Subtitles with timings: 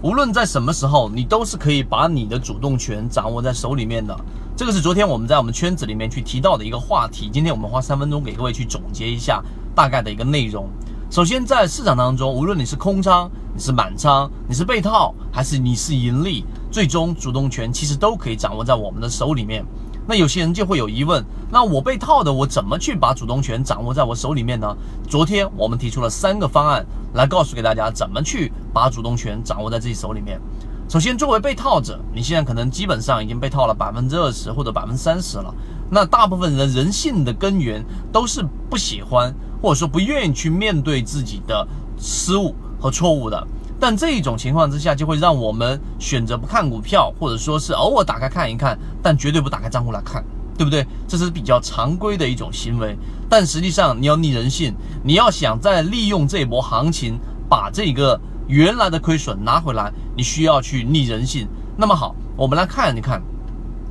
[0.00, 4.16] 无论在什么时候，你都是可以把你的主动权掌握在手里面的。
[4.56, 7.28] 这个是昨天我们在我们圈子里面去提到的一个话题。
[7.32, 9.42] 今天我们花三分钟给各位去总结一下
[9.74, 10.68] 大概的一个内容。
[11.10, 19.64] 首先，在市场当中，无论你是空仓、你是满仓、你是被套，还是你是盈利，最终主动权其实都可以掌握在我们的手里面。
[20.06, 24.76] 那有些人就会有疑问，那我被套的，我怎么去把主动权掌握在我手里面呢？
[25.08, 30.40] 昨天我们提出了三个方案来告诉给大家怎么去把主动权掌握在自己手里面。
[30.88, 35.54] 首先，作为被套者，你现在可能基本上已经被套了百分之二十或者百分之三十了。
[35.90, 41.66] 那大部分人人性的根源都是不喜欢或者说不愿意去面对自己的
[41.98, 43.46] 失误和错误的。
[43.78, 50.24] 但这一种情况之下，就会让我们选择不看股票，或者说是偶尔打开看一看，但绝对不打开账户来看，
[50.58, 50.84] 对不对？
[51.06, 52.98] 这是比较常规的一种行为。
[53.30, 57.16] 但实际上，你要逆人性，你要想再利用这一波行情
[57.48, 61.46] 把这个原来的亏损拿回来，你需要去逆人性。
[61.76, 63.22] 那么好，我们来看一看，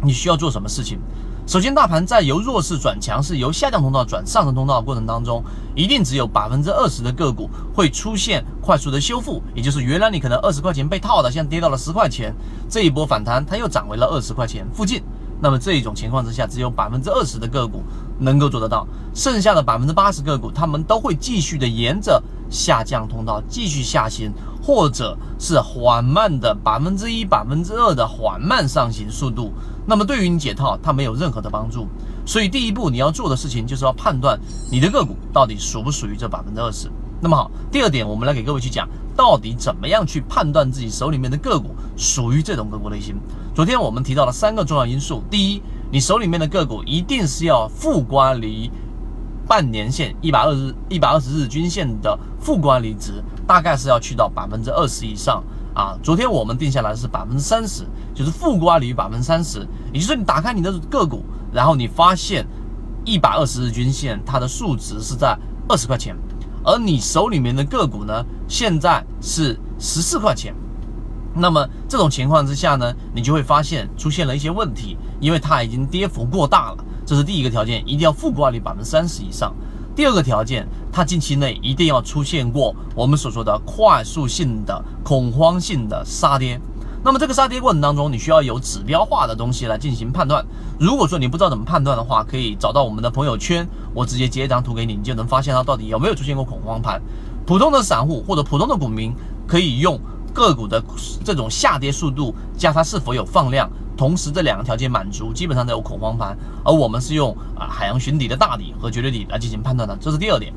[0.04, 1.00] 你需要做什么事情。
[1.48, 5.42] 首先，大盘在由弱势转强势、由下降通道转上升通道的过程当中，
[5.74, 12.36] 一定只有百分之二十的个股会出现快速的修复，也就是原来你可能二十块钱被套的，现在跌到了十块钱，
[12.68, 15.02] 这一波反弹它又涨回了二十块钱附近。
[15.40, 17.84] 那么这一种情况之下，只有百分之二十的个股
[18.20, 24.32] 能够做得到，剩下的百分之八十个股，他们都会继续的沿着下降通道继续下行，
[24.64, 29.54] 或者是缓慢的百分之一、百分之二的缓慢上行速度。
[29.86, 31.88] 那么对于你解套，它没有任何的帮助。
[32.26, 34.40] 所以第一步你要做的事情，就是要判断
[34.72, 36.92] 你的个股到底属不属于这百分之二十。
[37.20, 43.16] 那么好，第二点，我们来给各位去讲，到底怎么样去判断自己手里面的个股属于这种个股类型。
[43.56, 48.70] 昨天我们提到了三个重要因素，第一，你手里面的个股一定是要负乖离
[49.48, 55.44] 半年线一百二十一百二十日均线的负乖离值，大概是要去到百分之二十以上。
[55.74, 59.60] 啊，昨天我们定下来是百分之三十，就是负刮离百分之三十，
[59.94, 61.24] 也就是说你打开你的个股，
[61.54, 62.44] 然后你发现
[63.06, 65.38] 一百二十日均线它的数值是在
[65.70, 66.16] 二十块钱，
[66.68, 70.54] 而你手里面的个股呢现在是十四块钱，
[71.34, 79.56] 那么这种情况之下呢，你就会发现出现了一些问题，因为它已经跌幅过大了，这是第一个条件，一定要负挂率百分之三十以上。
[79.96, 86.60] 第二个条件，它近期内一定要出现过我们所说的快速性的恐慌性的杀跌。
[87.04, 90.46] 那么这个杀跌过程当中，你需要有指标化的东西来进行判断。
[90.80, 97.02] 如果说你不知道怎么判断的话，可以找到我们的朋友圈，我直接截一张图给你，你就能发现它到底有没有出现过恐慌盘。
[97.46, 99.14] 普通的散户或者普通的股民
[99.48, 99.98] 可以用
[100.34, 100.84] 个股的
[101.24, 103.70] 这种下跌速度加它是否有放量。
[103.96, 106.38] 同时，这两个条件满足，基本上都有恐慌盘。
[106.64, 110.54] 而我们是用啊海洋寻底的大底和绝对底来进行判断的，这是第二点。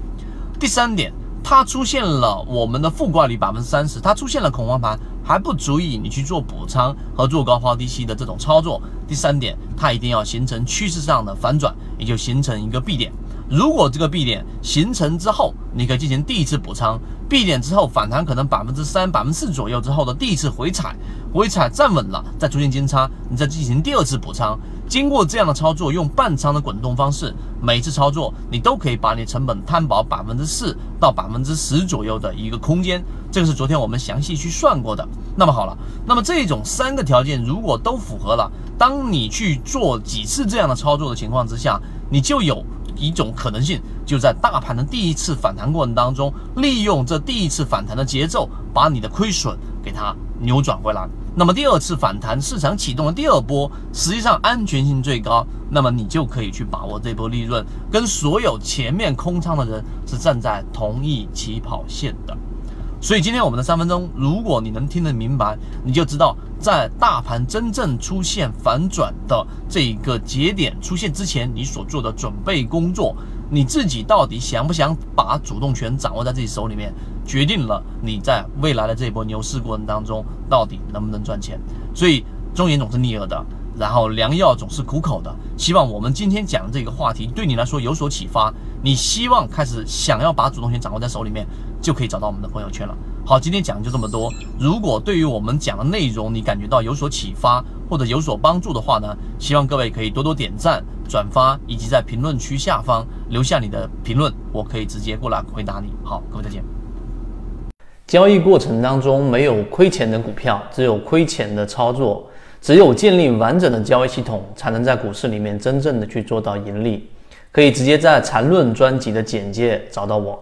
[0.59, 1.11] 第三点，
[1.43, 8.81] 它出现了我们的负挂率百分之三十，它出现了恐慌盘，还不足以你去做补仓和做高抛低吸的这种操作。
[9.07, 13.13] 第三点，它一定要形成趋势上的反转，也就形成一个 B 点。
[13.51, 17.01] 如果这个 B 点形成之后，你可以进行第一次补仓。
[17.29, 20.97] B 点之后反弹可能百分之三、百分之四左右之后的第一次回踩，
[21.33, 24.57] 回踩站稳了，再出现金叉，你再进行第二次补仓。
[24.89, 33.03] 经过这样的操作，用半仓的滚动方式，每次操作你都可以把你成本摊薄百分之四到百分之十左右的一个空间。
[33.33, 35.07] 这个是昨天我们详细去算过的。
[35.37, 42.65] 那么好了，那么这种三个条件如果都符合了，当你去做几次这样的操作的情况之下，你就有。
[42.97, 51.09] 一种可能性，就在大盘的第一次反弹过程当中，利用这第一次反弹的节奏，把你的亏损给它扭转回来。
[51.37, 62.37] 那么第二次反弹，市场启动的第二波，实际上安全性最高，那么你就可以去把握这波利润，跟所有前面空仓的人是站在同一起跑线的。
[63.03, 73.17] 所以今天我们的三分钟，如果你能听得明白，你就知道在大盘真正出现反转的这一个节点出现之前，你所做的准备工作，
[73.49, 76.93] 你自己到底想不想把主动权掌握在自己手里面，
[77.25, 81.59] 决定了你在未来的这波牛市过程当中到底能不能赚钱。
[81.95, 82.23] 所以
[82.55, 83.43] 忠言总是逆耳的。
[83.79, 88.53] 然后良药总是苦口的，希望我们今天讲的这个话题对你来说有所启发。
[88.83, 91.47] 你希望开始想要把主动权掌握在手里面，
[91.83, 92.95] 就可以找到我们的朋友圈了。
[93.27, 94.33] 好，今天讲就这么多。
[94.59, 105.93] 如果对于我们讲的内容你感觉到有所启发或者有所帮助的话呢，希望各位可以多多点赞、转发，以及在评论区下方留下你的评论，我可以直接过来回答你。
[106.03, 106.65] 好，各位再见。
[108.07, 112.27] 交易过程当中没有亏钱的股票，只有亏钱的操作。
[112.61, 117.09] 只有建立完整的交易系统，才能在股市里面真正的去做到盈利。
[117.53, 120.41] 可以直接在缠论专辑的简介找到我。